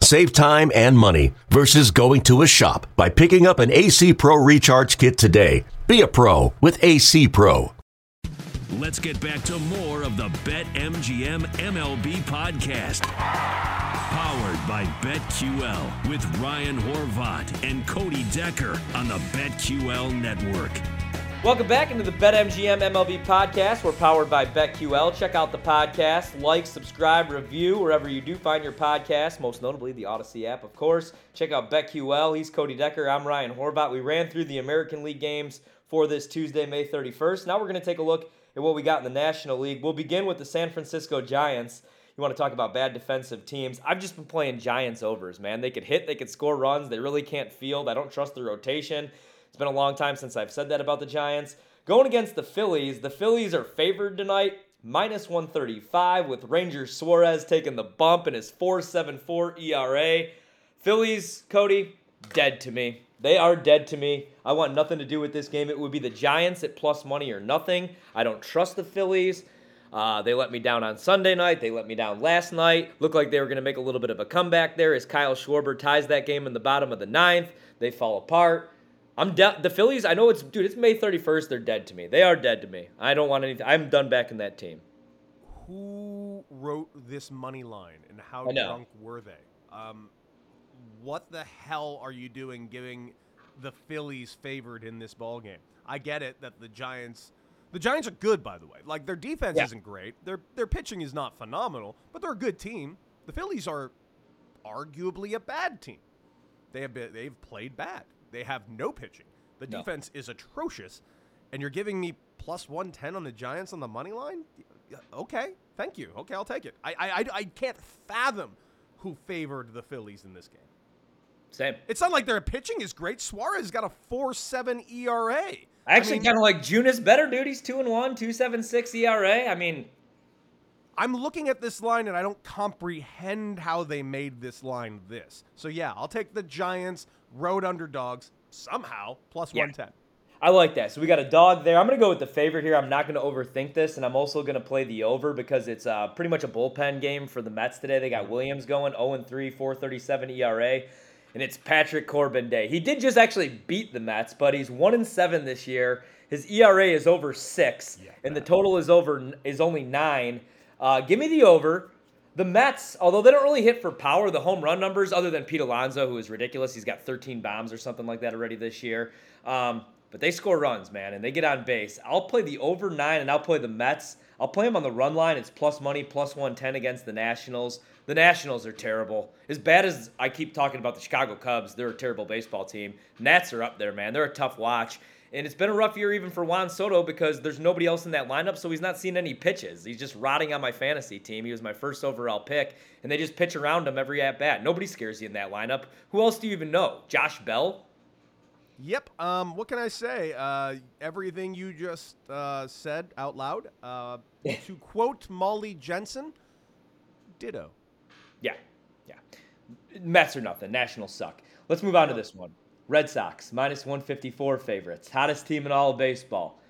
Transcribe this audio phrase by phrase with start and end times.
[0.00, 4.36] Save time and money versus going to a shop by picking up an AC Pro
[4.36, 5.64] Recharge Kit today.
[5.86, 7.72] Be a pro with AC Pro.
[8.78, 13.02] Let's get back to more of the Bet MGM MLB podcast.
[13.02, 20.72] Powered by BetQL with Ryan Horvat and Cody Decker on the BetQL network.
[21.44, 23.84] Welcome back into the BetMGM MLB podcast.
[23.84, 25.14] We're powered by BetQL.
[25.14, 29.92] Check out the podcast, like, subscribe, review wherever you do find your podcast, most notably
[29.92, 31.12] the Odyssey app, of course.
[31.34, 32.36] Check out BetQL.
[32.36, 33.08] He's Cody Decker.
[33.08, 33.92] I'm Ryan Horvat.
[33.92, 37.46] We ran through the American League games for this Tuesday, May 31st.
[37.46, 39.84] Now we're going to take a look at what we got in the National League.
[39.84, 41.82] We'll begin with the San Francisco Giants.
[42.16, 43.80] You want to talk about bad defensive teams?
[43.84, 45.60] I've just been playing Giants overs, man.
[45.60, 46.88] They could hit, they could score runs.
[46.88, 47.88] They really can't field.
[47.88, 49.10] I don't trust the rotation.
[49.56, 51.56] It's been a long time since I've said that about the Giants.
[51.86, 57.74] Going against the Phillies, the Phillies are favored tonight, minus 135, with Ranger Suarez taking
[57.74, 60.28] the bump in his 4.74 ERA.
[60.80, 61.96] Phillies, Cody,
[62.34, 63.00] dead to me.
[63.18, 64.26] They are dead to me.
[64.44, 65.70] I want nothing to do with this game.
[65.70, 67.88] It would be the Giants at plus money or nothing.
[68.14, 69.44] I don't trust the Phillies.
[69.90, 71.62] Uh, they let me down on Sunday night.
[71.62, 72.92] They let me down last night.
[73.00, 75.06] Looked like they were going to make a little bit of a comeback there as
[75.06, 77.50] Kyle Schwarber ties that game in the bottom of the ninth.
[77.78, 78.70] They fall apart.
[79.18, 80.04] I'm de- the Phillies.
[80.04, 80.64] I know it's dude.
[80.66, 81.48] It's May 31st.
[81.48, 82.06] They're dead to me.
[82.06, 82.88] They are dead to me.
[82.98, 83.66] I don't want anything.
[83.66, 84.80] I'm done backing that team.
[85.66, 89.32] Who wrote this money line and how drunk were they?
[89.72, 90.10] Um,
[91.02, 93.12] what the hell are you doing giving
[93.62, 95.58] the Phillies favored in this ball game?
[95.86, 97.32] I get it that the Giants
[97.72, 98.78] the Giants are good by the way.
[98.84, 99.64] Like their defense Yeah.
[99.64, 100.14] isn't great.
[100.24, 102.98] Their their pitching is not phenomenal, but they're a good team.
[103.26, 103.90] The Phillies are
[104.64, 105.98] arguably a bad team.
[106.72, 108.04] They have been, they've played bad.
[108.36, 109.24] They have no pitching.
[109.60, 109.78] The No.
[109.78, 111.00] defense is atrocious
[111.52, 114.44] and you're giving me plus 110 on the Giants on the money line?
[115.10, 116.10] Okay, thank you.
[116.18, 116.74] Okay, I'll take it.
[116.84, 118.50] I, I, I, I can't fathom
[118.98, 120.60] who favored the Phillies in this game.
[121.50, 121.76] Same.
[121.88, 123.22] It's not like their pitching is great.
[123.22, 125.34] Suarez got a 4 7 ERA.
[125.36, 127.46] I actually mean, kind of like Junis better, dude.
[127.46, 129.46] He's two and one, two seven six ERA.
[129.48, 129.86] I mean,
[130.98, 135.44] I'm looking at this line and I don't comprehend how they made this line this.
[135.54, 139.62] So yeah, I'll take the Giants road underdogs somehow plus Yeah.
[139.62, 139.92] 110.
[140.42, 140.92] I like that.
[140.92, 141.78] So we got a dog there.
[141.78, 142.76] I'm going to go with the favorite here.
[142.76, 145.66] I'm not going to overthink this, and I'm also going to play the over because
[145.66, 147.98] it's uh, pretty much a bullpen game for the Mets today.
[147.98, 150.82] They got Williams going 0 3, 437 ERA,
[151.32, 152.68] and it's Patrick Corbin Day.
[152.68, 156.04] He did just actually beat the Mets, but he's 1 and 7 this year.
[156.28, 160.40] His ERA is over 6, and the total is over is only 9.
[160.78, 161.90] Uh, give me the over.
[162.36, 165.44] The Mets, although they don't really hit for power, the home run numbers, other than
[165.44, 168.82] Pete Alonso, who is ridiculous, he's got 13 bombs or something like that already this
[168.82, 169.12] year.
[169.46, 171.98] Um, but they score runs, man, and they get on base.
[172.04, 174.18] I'll play the over nine, and I'll play the Mets.
[174.38, 175.38] I'll play them on the run line.
[175.38, 177.80] It's plus money, plus 110 against the Nationals.
[178.04, 179.32] The Nationals are terrible.
[179.48, 182.94] As bad as I keep talking about the Chicago Cubs, they're a terrible baseball team.
[183.18, 184.12] Nats are up there, man.
[184.12, 185.00] They're a tough watch.
[185.36, 188.12] And it's been a rough year even for Juan Soto because there's nobody else in
[188.12, 189.84] that lineup, so he's not seeing any pitches.
[189.84, 191.44] He's just rotting on my fantasy team.
[191.44, 194.64] He was my first overall pick, and they just pitch around him every at bat.
[194.64, 195.84] Nobody scares you in that lineup.
[196.08, 197.02] Who else do you even know?
[197.08, 197.84] Josh Bell?
[198.78, 199.10] Yep.
[199.18, 200.32] Um, what can I say?
[200.34, 203.68] Uh, everything you just uh, said out loud.
[203.82, 204.16] Uh,
[204.64, 206.32] to quote Molly Jensen,
[207.38, 207.72] ditto.
[208.40, 208.54] Yeah,
[209.06, 209.16] yeah.
[210.00, 210.72] Mets are nothing.
[210.72, 211.42] Nationals suck.
[211.68, 212.52] Let's move on to this one.
[212.88, 215.10] Red Sox, minus 154 favorites.
[215.10, 216.60] Hottest team in all of baseball.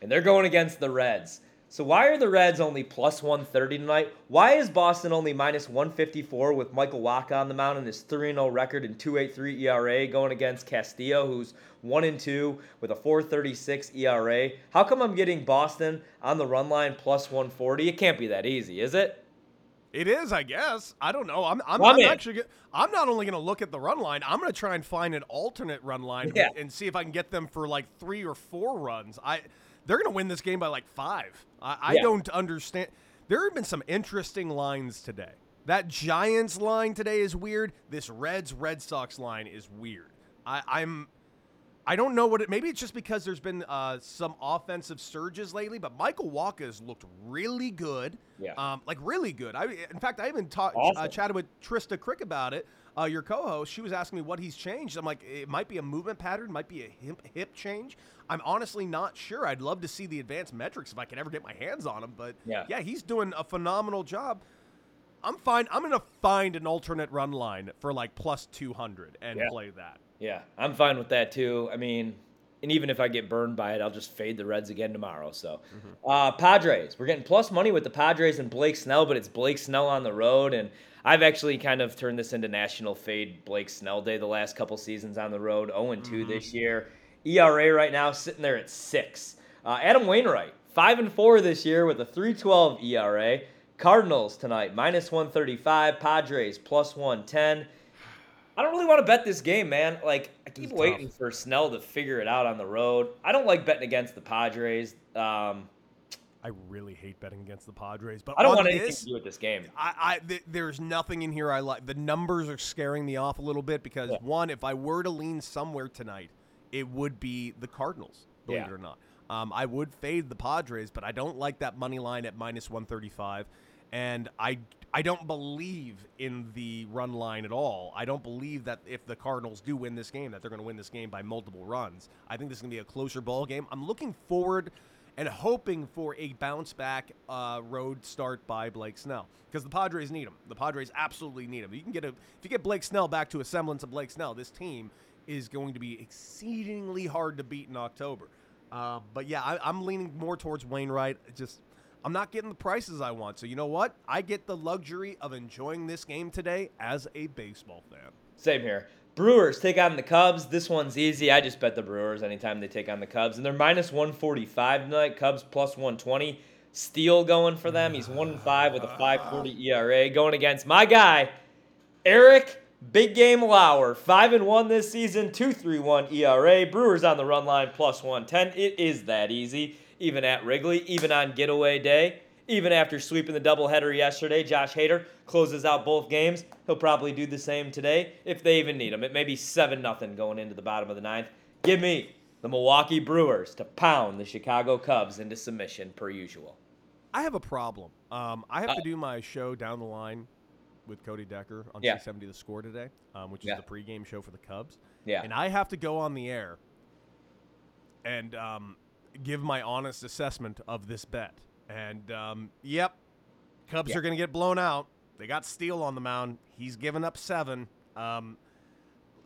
[0.00, 1.42] And they're going against the Reds.
[1.68, 4.14] So why are the Reds only plus 130 tonight?
[4.28, 8.50] Why is Boston only minus 154 with Michael Wacha on the mound and his 3-0
[8.50, 14.50] record and 2.83 ERA going against Castillo, who's 1 2 with a 4.36 ERA?
[14.70, 17.88] How come I'm getting Boston on the run line plus 140?
[17.88, 19.25] It can't be that easy, is it?
[19.96, 20.94] It is, I guess.
[21.00, 21.44] I don't know.
[21.44, 22.34] I'm, I'm, I'm actually.
[22.34, 24.20] get- I'm not only going to look at the run line.
[24.26, 26.48] I'm going to try and find an alternate run line Yeah.
[26.54, 29.18] and see if I can get them for like three or four runs.
[29.24, 29.40] I,
[29.86, 31.32] they're going to win this game by like five.
[31.62, 32.02] I, I Yeah.
[32.02, 32.88] don't understand.
[33.28, 35.32] There have been some interesting lines today.
[35.64, 37.72] That Giants line today is weird.
[37.90, 40.10] This Reds Red Sox line is weird.
[40.46, 41.08] I, I'm.
[41.86, 42.50] I don't know what it.
[42.50, 47.04] Maybe it's just because there's been uh, some offensive surges lately, but Michael Wacha's looked
[47.24, 48.18] really good.
[48.40, 48.54] Yeah.
[48.58, 49.54] Um, like really good.
[49.54, 51.04] I, in fact, I even talked, awesome.
[51.04, 52.66] uh, chatted with Trista Crick about it.
[52.98, 54.96] Uh, your co-host, she was asking me what he's changed.
[54.96, 57.98] I'm like, it might be a movement pattern, might be a hip, hip change.
[58.28, 59.46] I'm honestly not sure.
[59.46, 62.02] I'd love to see the advanced metrics if I can ever get my hands on
[62.02, 62.14] him.
[62.16, 64.42] But yeah, yeah he's doing a phenomenal job.
[65.22, 65.68] I'm fine.
[65.70, 69.48] I'm gonna find an alternate run line for like plus 200 and yeah.
[69.50, 69.98] play that.
[70.18, 71.68] Yeah, I'm fine with that too.
[71.72, 72.14] I mean,
[72.62, 75.30] and even if I get burned by it, I'll just fade the Reds again tomorrow.
[75.30, 76.10] So, mm-hmm.
[76.10, 79.58] uh, Padres, we're getting plus money with the Padres and Blake Snell, but it's Blake
[79.58, 80.70] Snell on the road, and
[81.04, 84.76] I've actually kind of turned this into national fade Blake Snell day the last couple
[84.76, 85.68] seasons on the road.
[85.68, 86.28] 0 2 mm-hmm.
[86.28, 86.88] this year.
[87.24, 89.36] ERA right now sitting there at six.
[89.64, 93.40] Uh, Adam Wainwright, five and four this year with a 3.12 ERA.
[93.78, 96.00] Cardinals tonight minus 135.
[96.00, 97.66] Padres plus 110.
[98.56, 99.98] I don't really want to bet this game, man.
[100.04, 101.18] Like I keep waiting tough.
[101.18, 103.08] for Snell to figure it out on the road.
[103.22, 104.94] I don't like betting against the Padres.
[105.14, 105.68] Um,
[106.42, 109.14] I really hate betting against the Padres, but I don't want anything this, to do
[109.14, 109.64] with this game.
[109.76, 111.86] I, I th- there's nothing in here I like.
[111.86, 114.18] The numbers are scaring me off a little bit because yeah.
[114.20, 116.30] one, if I were to lean somewhere tonight,
[116.70, 118.26] it would be the Cardinals.
[118.46, 118.66] Believe yeah.
[118.66, 118.98] it or not,
[119.28, 122.70] um, I would fade the Padres, but I don't like that money line at minus
[122.70, 123.46] 135
[123.92, 124.58] and I
[124.96, 127.92] I don't believe in the run line at all.
[127.94, 130.66] I don't believe that if the Cardinals do win this game, that they're going to
[130.66, 132.08] win this game by multiple runs.
[132.28, 133.66] I think this is going to be a closer ball game.
[133.70, 134.70] I'm looking forward
[135.18, 140.10] and hoping for a bounce back uh, road start by Blake Snell because the Padres
[140.10, 140.34] need him.
[140.48, 141.74] The Padres absolutely need him.
[141.74, 144.10] You can get a if you get Blake Snell back to a semblance of Blake
[144.10, 144.90] Snell, this team
[145.26, 148.28] is going to be exceedingly hard to beat in October.
[148.72, 151.18] Uh, but yeah, I, I'm leaning more towards Wainwright.
[151.36, 151.60] Just
[152.06, 153.36] I'm not getting the prices I want.
[153.40, 153.96] So you know what?
[154.06, 158.12] I get the luxury of enjoying this game today as a baseball fan.
[158.36, 158.86] Same here.
[159.16, 160.46] Brewers take on the Cubs.
[160.46, 161.32] This one's easy.
[161.32, 163.38] I just bet the Brewers anytime they take on the Cubs.
[163.38, 165.16] And they're minus 145 tonight.
[165.16, 166.38] Cubs plus 120.
[166.70, 167.92] Steele going for them.
[167.92, 170.08] He's 1 5 with a 540 ERA.
[170.08, 171.30] Going against my guy,
[172.04, 172.62] Eric
[172.92, 173.96] Big Game Lauer.
[173.96, 175.30] 5 and 1 this season.
[175.30, 176.66] 2.31 ERA.
[176.70, 178.56] Brewers on the run line plus 110.
[178.56, 183.40] It is that easy even at Wrigley, even on getaway day, even after sweeping the
[183.40, 184.42] doubleheader yesterday.
[184.42, 186.44] Josh Hader closes out both games.
[186.66, 189.02] He'll probably do the same today if they even need him.
[189.02, 191.28] It may be 7 0 going into the bottom of the ninth.
[191.62, 196.56] Give me the Milwaukee Brewers to pound the Chicago Cubs into submission per usual.
[197.12, 197.90] I have a problem.
[198.12, 200.26] Um, I have uh, to do my show down the line
[200.86, 201.94] with Cody Decker on yeah.
[201.94, 203.56] 670 The Score today, um, which is yeah.
[203.56, 204.78] the pregame show for the Cubs.
[205.04, 205.22] Yeah.
[205.22, 206.58] And I have to go on the air
[208.06, 208.76] and um,
[209.22, 211.34] give my honest assessment of this bet.
[211.68, 212.96] And um, yep,
[213.70, 214.86] Cubs are going to get blown out.
[215.18, 216.38] They got Steele on the mound.
[216.56, 217.68] He's given up seven.
[217.96, 218.36] Um,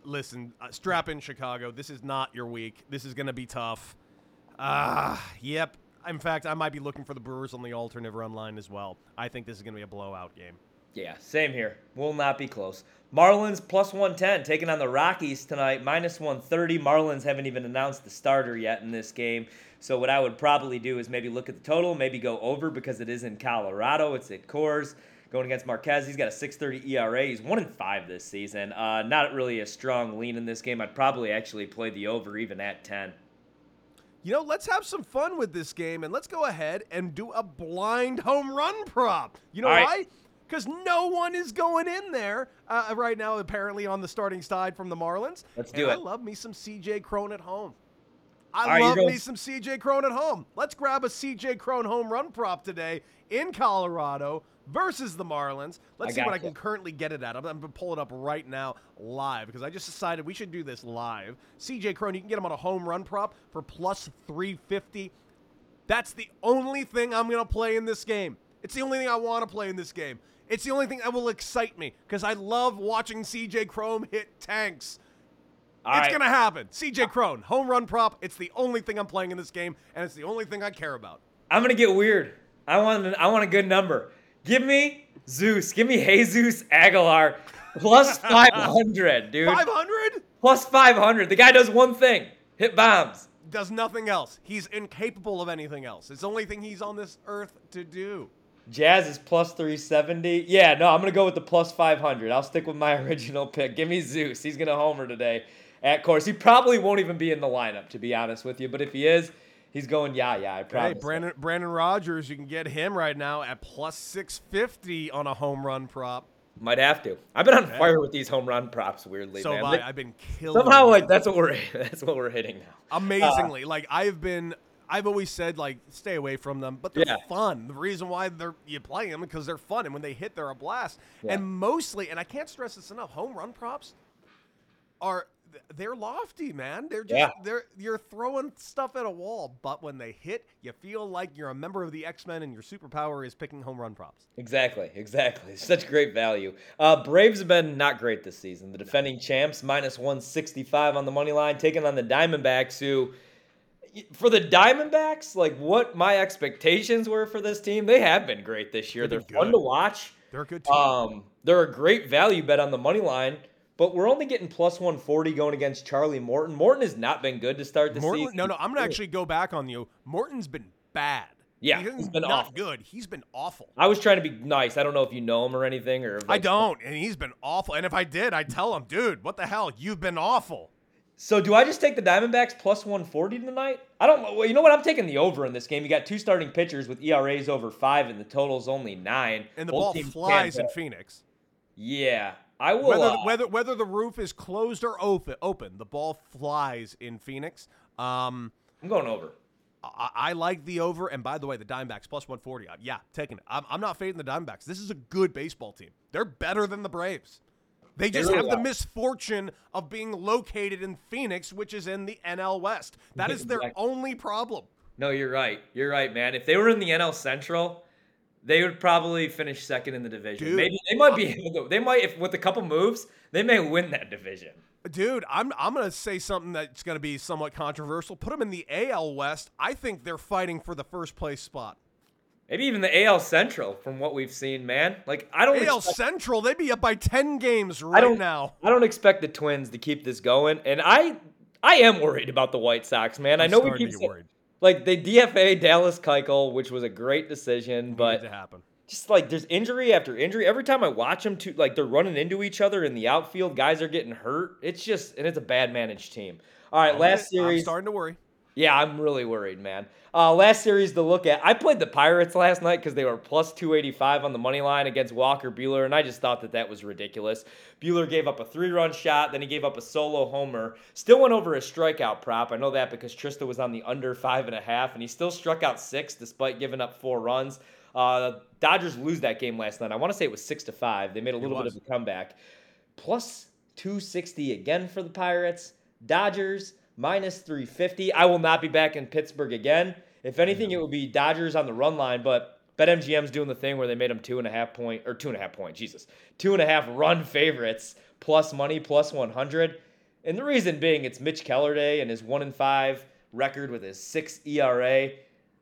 [0.05, 1.71] listen, uh, strap in Chicago.
[1.71, 2.85] This is not your week.
[2.89, 3.97] This is going to be tough.
[4.59, 5.77] Ah, uh, yep.
[6.09, 8.71] In fact, I might be looking for the Brewers on the alternate run line as
[8.71, 8.97] well.
[9.19, 10.57] I think this is going to be a blowout game.
[10.95, 11.79] Yeah, same here.
[11.95, 12.85] Will not be close.
[13.15, 16.79] Marlins plus 110 taking on the Rockies tonight, minus 130.
[16.79, 19.47] Marlins haven't even announced the starter yet in this game.
[19.81, 22.71] So what I would probably do is maybe look at the total, maybe go over
[22.71, 24.15] because it is in Colorado.
[24.15, 24.95] It's at Coors.
[25.33, 27.25] Going against Marquez, he's got a 6.30 ERA.
[27.25, 28.73] He's one in five this season.
[28.73, 30.81] Uh, not really a strong lean in this game.
[30.81, 33.13] I'd probably actually play the over even at 10.
[34.23, 37.31] You know, let's have some fun with this game and let's go ahead and do
[37.31, 39.39] a blind home run prop.
[39.53, 40.07] You know why?
[40.51, 44.77] Because no one is going in there uh, right now, apparently, on the starting side
[44.77, 45.45] from the Marlins.
[45.57, 45.95] Let's do and it.
[45.95, 47.73] I love me some CJ Cron at home.
[48.53, 50.45] I love me some CJ Cron at home.
[50.57, 55.79] Let's grab a CJ Cron home run prop today in Colorado versus the Marlins.
[55.99, 56.35] Let's I see what you.
[56.35, 57.37] I can currently get it at.
[57.37, 60.35] I'm, I'm going to pull it up right now live because I just decided we
[60.35, 61.37] should do this live.
[61.61, 65.13] CJ Cron, you can get him on a home run prop for plus 350.
[65.87, 68.37] That's the only thing I'm going to play in this game.
[68.65, 70.19] It's the only thing I want to play in this game.
[70.51, 74.39] It's the only thing that will excite me because I love watching CJ Cron hit
[74.41, 74.99] tanks.
[75.85, 76.13] All it's right.
[76.13, 76.67] gonna happen.
[76.73, 78.19] CJ Cron, home run prop.
[78.21, 80.71] It's the only thing I'm playing in this game, and it's the only thing I
[80.71, 81.21] care about.
[81.51, 82.35] I'm gonna get weird.
[82.67, 84.11] I want I want a good number.
[84.45, 85.73] Give me Zeus.
[85.73, 87.37] Give me Jesus Aguilar
[87.79, 88.19] plus
[88.65, 89.47] 500, dude.
[89.47, 90.23] 500?
[90.41, 91.29] Plus 500.
[91.29, 92.27] The guy does one thing:
[92.57, 93.29] hit bombs.
[93.51, 94.39] Does nothing else.
[94.43, 96.11] He's incapable of anything else.
[96.11, 98.29] It's the only thing he's on this earth to do.
[98.69, 100.47] Jazz is plus 370.
[100.49, 102.31] Yeah, no, I'm going to go with the plus 500.
[102.31, 103.77] I'll stick with my original pick.
[103.77, 104.43] Give me Zeus.
[104.43, 105.45] He's going to homer today
[105.83, 106.27] at Coors.
[106.27, 108.69] He probably won't even be in the lineup, to be honest with you.
[108.69, 109.33] But if he is,
[109.71, 110.57] he's going yeah, yeah.
[110.57, 110.95] I promise.
[110.95, 115.27] Hey, Brandon Brandon Rodgers, you can get him right now at plus six fifty on
[115.27, 116.27] a home run prop.
[116.63, 117.17] Might have to.
[117.35, 119.07] I've been on fire with these home run props.
[119.07, 119.65] Weirdly, so man.
[119.65, 120.61] I, I've been killing.
[120.61, 122.97] Somehow, like that's what we're that's what we're hitting now.
[122.97, 124.55] Amazingly, uh, like I've been.
[124.91, 127.17] I've always said like stay away from them, but they're yeah.
[127.29, 127.69] fun.
[127.69, 130.51] The reason why they're you play them because they're fun, and when they hit, they're
[130.51, 130.99] a blast.
[131.23, 131.35] Yeah.
[131.35, 133.95] And mostly, and I can't stress this enough, home run props
[135.01, 135.27] are
[135.77, 136.87] they're lofty, man.
[136.91, 137.31] They're just yeah.
[137.43, 141.51] they're you're throwing stuff at a wall, but when they hit, you feel like you're
[141.51, 144.27] a member of the X Men and your superpower is picking home run props.
[144.37, 145.57] Exactly, exactly.
[145.57, 146.55] Such great value.
[146.79, 148.73] Uh, Braves have been not great this season.
[148.73, 152.79] The defending champs minus one sixty five on the money line, taking on the Diamondbacks,
[152.79, 153.13] who.
[154.13, 158.73] For the Diamondbacks, like what my expectations were for this team, they have been great
[158.73, 159.09] this year.
[159.09, 160.15] They're fun to watch.
[160.31, 160.75] They're a good team.
[160.75, 163.37] Um, they're a great value bet on the money line
[163.81, 166.55] but we're only getting plus 140 going against Charlie Morton.
[166.55, 168.37] Morton has not been good to start the Morton, season.
[168.37, 169.89] No, no, I'm gonna actually go back on you.
[170.05, 171.25] Morton's been bad.
[171.61, 172.53] Yeah, he's been not awful.
[172.53, 172.83] good.
[172.83, 173.71] He's been awful.
[173.79, 174.77] I was trying to be nice.
[174.77, 177.33] I don't know if you know him or anything, or I don't, and he's been
[177.43, 177.75] awful.
[177.75, 179.71] And if I did, I'd tell him, dude, what the hell?
[179.75, 180.69] You've been awful.
[181.23, 183.81] So do I just take the Diamondbacks plus 140 tonight?
[184.01, 184.23] I don't.
[184.23, 184.73] Well, you know what?
[184.73, 185.83] I'm taking the over in this game.
[185.83, 189.47] You got two starting pitchers with ERAs over five, and the total's only nine.
[189.59, 191.23] And the Both ball flies in Phoenix.
[191.77, 192.89] Yeah, I will.
[192.89, 197.19] Whether, uh, whether whether the roof is closed or open, open, the ball flies in
[197.19, 197.69] Phoenix.
[197.99, 198.51] Um,
[198.83, 199.33] I'm going over.
[199.85, 201.09] I, I, like the over.
[201.09, 202.67] And by the way, the Diamondbacks plus 140.
[202.67, 203.45] Uh, yeah, taking it.
[203.47, 204.65] I'm, I'm not fading the Diamondbacks.
[204.65, 205.91] This is a good baseball team.
[206.13, 207.41] They're better than the Braves.
[208.01, 212.61] They just have the misfortune of being located in Phoenix, which is in the NL
[212.61, 212.97] West.
[213.17, 214.65] That is their only problem.
[214.99, 215.61] No, you're right.
[215.73, 216.35] You're right, man.
[216.35, 217.85] If they were in the NL Central,
[218.45, 220.47] they would probably finish second in the division.
[220.47, 221.69] Dude, Maybe they might be able to.
[221.69, 224.51] They might, if with a couple moves, they may win that division.
[224.91, 228.17] Dude, I'm I'm gonna say something that's gonna be somewhat controversial.
[228.17, 229.51] Put them in the AL West.
[229.59, 231.77] I think they're fighting for the first place spot.
[232.51, 234.97] Maybe even the AL Central, from what we've seen, man.
[235.07, 235.65] Like I don't.
[235.65, 238.55] AL expect, Central, they'd be up by ten games right I don't, now.
[238.63, 241.17] I don't expect the Twins to keep this going, and I
[241.63, 243.41] I am worried about the White Sox, man.
[243.41, 244.25] I'm i know we keep saying,
[244.61, 248.63] like they DFA Dallas Keuchel, which was a great decision, but to happen.
[248.89, 250.45] Just like there's injury after injury.
[250.45, 253.55] Every time I watch them, to like they're running into each other in the outfield.
[253.55, 254.57] Guys are getting hurt.
[254.61, 256.39] It's just and it's a bad managed team.
[256.73, 257.61] All right, last series.
[257.61, 258.17] I'm starting to worry.
[258.61, 259.87] Yeah, I'm really worried, man.
[260.13, 261.41] Uh, last series to look at.
[261.43, 264.87] I played the Pirates last night because they were plus 285 on the money line
[264.87, 267.47] against Walker Buehler, and I just thought that that was ridiculous.
[267.81, 270.77] Buehler gave up a three run shot, then he gave up a solo homer.
[270.93, 272.53] Still went over a strikeout prop.
[272.53, 275.09] I know that because Trista was on the under five and a half, and he
[275.09, 277.61] still struck out six despite giving up four runs.
[277.95, 279.91] Uh, Dodgers lose that game last night.
[279.91, 281.15] I want to say it was six to five.
[281.15, 282.37] They made a little bit of a comeback.
[282.97, 285.73] Plus 260 again for the Pirates.
[286.05, 288.13] Dodgers minus 350.
[288.13, 289.95] I will not be back in Pittsburgh again.
[290.23, 293.79] If anything, it would be Dodgers on the run line, but BetMGM's doing the thing
[293.79, 295.75] where they made them two and a half point or two and a half point,
[295.75, 299.81] Jesus, two and a half run favorites plus money plus 100.
[300.25, 303.83] And the reason being, it's Mitch Keller Day and his one and five record with
[303.83, 305.11] his six ERA.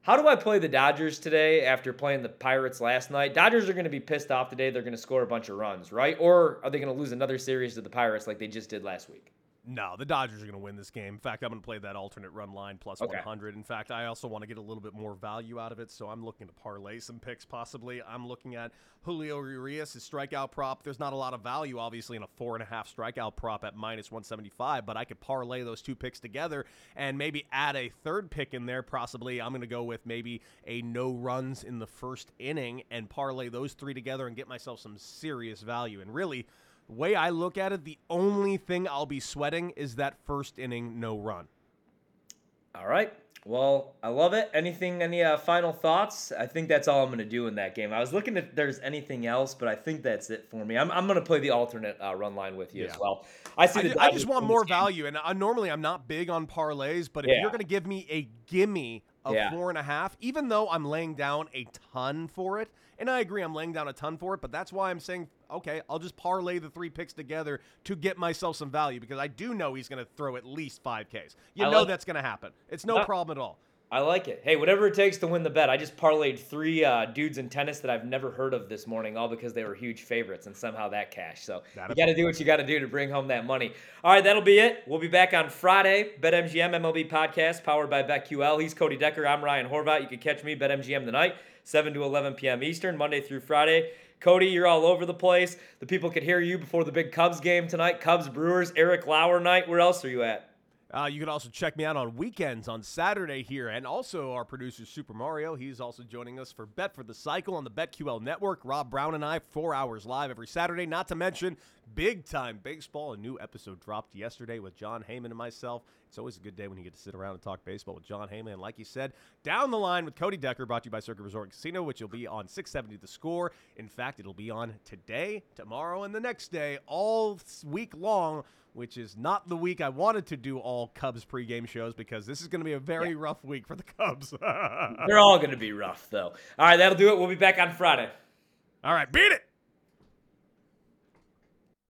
[0.02, 3.34] How do I play the Dodgers today after playing the Pirates last night?
[3.34, 4.70] Dodgers are going to be pissed off today.
[4.70, 6.16] They're going to score a bunch of runs, right?
[6.18, 8.82] Or are they going to lose another series to the Pirates like they just did
[8.82, 9.32] last week?
[9.70, 11.12] No, the Dodgers are going to win this game.
[11.12, 13.16] In fact, I'm going to play that alternate run line plus okay.
[13.16, 13.54] 100.
[13.54, 15.90] In fact, I also want to get a little bit more value out of it,
[15.90, 18.00] so I'm looking to parlay some picks possibly.
[18.02, 18.72] I'm looking at
[19.02, 20.84] Julio Urias, strikeout prop.
[20.84, 23.62] There's not a lot of value, obviously, in a four and a half strikeout prop
[23.62, 26.64] at minus 175, but I could parlay those two picks together
[26.96, 28.82] and maybe add a third pick in there.
[28.82, 33.10] Possibly, I'm going to go with maybe a no runs in the first inning and
[33.10, 36.00] parlay those three together and get myself some serious value.
[36.00, 36.46] And really,
[36.88, 41.00] way I look at it, the only thing I'll be sweating is that first inning
[41.00, 41.46] no run.
[42.74, 43.12] All right.
[43.44, 44.50] Well, I love it.
[44.52, 46.32] Anything, any uh, final thoughts?
[46.32, 47.92] I think that's all I'm going to do in that game.
[47.92, 50.76] I was looking if there's anything else, but I think that's it for me.
[50.76, 52.92] I'm, I'm going to play the alternate uh, run line with you yeah.
[52.92, 53.24] as well.
[53.56, 53.94] I see.
[53.98, 57.24] I, I just want more value, and uh, normally I'm not big on parlays, but
[57.24, 57.40] if yeah.
[57.40, 59.50] you're going to give me a gimme of yeah.
[59.50, 62.68] four and a half, even though I'm laying down a ton for it,
[62.98, 65.28] and I agree I'm laying down a ton for it, but that's why I'm saying
[65.50, 69.28] okay, I'll just parlay the three picks together to get myself some value because I
[69.28, 71.36] do know he's going to throw at least five Ks.
[71.54, 72.52] You I know like, that's going to happen.
[72.68, 73.58] It's no uh, problem at all.
[73.90, 74.42] I like it.
[74.44, 75.70] Hey, whatever it takes to win the bet.
[75.70, 79.16] I just parlayed three uh, dudes in tennis that I've never heard of this morning,
[79.16, 81.46] all because they were huge favorites, and somehow that cashed.
[81.46, 83.46] So That'd you got to do what you got to do to bring home that
[83.46, 83.72] money.
[84.04, 84.82] All right, that'll be it.
[84.86, 86.10] We'll be back on Friday.
[86.20, 88.60] BetMGM MLB podcast powered by BetQL.
[88.60, 89.26] He's Cody Decker.
[89.26, 90.02] I'm Ryan Horvat.
[90.02, 92.62] You can catch me BetMGM tonight, 7 to 11 p.m.
[92.62, 93.92] Eastern, Monday through Friday.
[94.20, 95.56] Cody, you're all over the place.
[95.80, 98.02] The people could hear you before the big Cubs game tonight.
[98.02, 99.66] Cubs Brewers, Eric Lauer night.
[99.66, 100.47] Where else are you at?
[100.90, 104.44] Uh, you can also check me out on weekends on Saturday here, and also our
[104.44, 105.54] producer Super Mario.
[105.54, 108.60] He's also joining us for Bet for the Cycle on the BetQL network.
[108.64, 110.86] Rob Brown and I, four hours live every Saturday.
[110.86, 111.58] Not to mention
[111.94, 113.12] big time baseball.
[113.12, 115.82] A new episode dropped yesterday with Jon Heyman and myself.
[116.08, 118.06] It's always a good day when you get to sit around and talk baseball with
[118.06, 118.52] Jon Heyman.
[118.52, 121.22] And like you said, down the line with Cody Decker, brought to you by Circa
[121.22, 123.52] Resort Casino, which will be on 670 The Score.
[123.76, 128.42] In fact, it'll be on today, tomorrow, and the next day, all week long
[128.78, 132.40] which is not the week I wanted to do all Cubs pregame shows because this
[132.40, 133.16] is going to be a very yeah.
[133.18, 134.30] rough week for the Cubs.
[134.40, 136.32] They're all going to be rough, though.
[136.58, 137.18] All right, that'll do it.
[137.18, 138.08] We'll be back on Friday.
[138.84, 139.42] All right, beat it.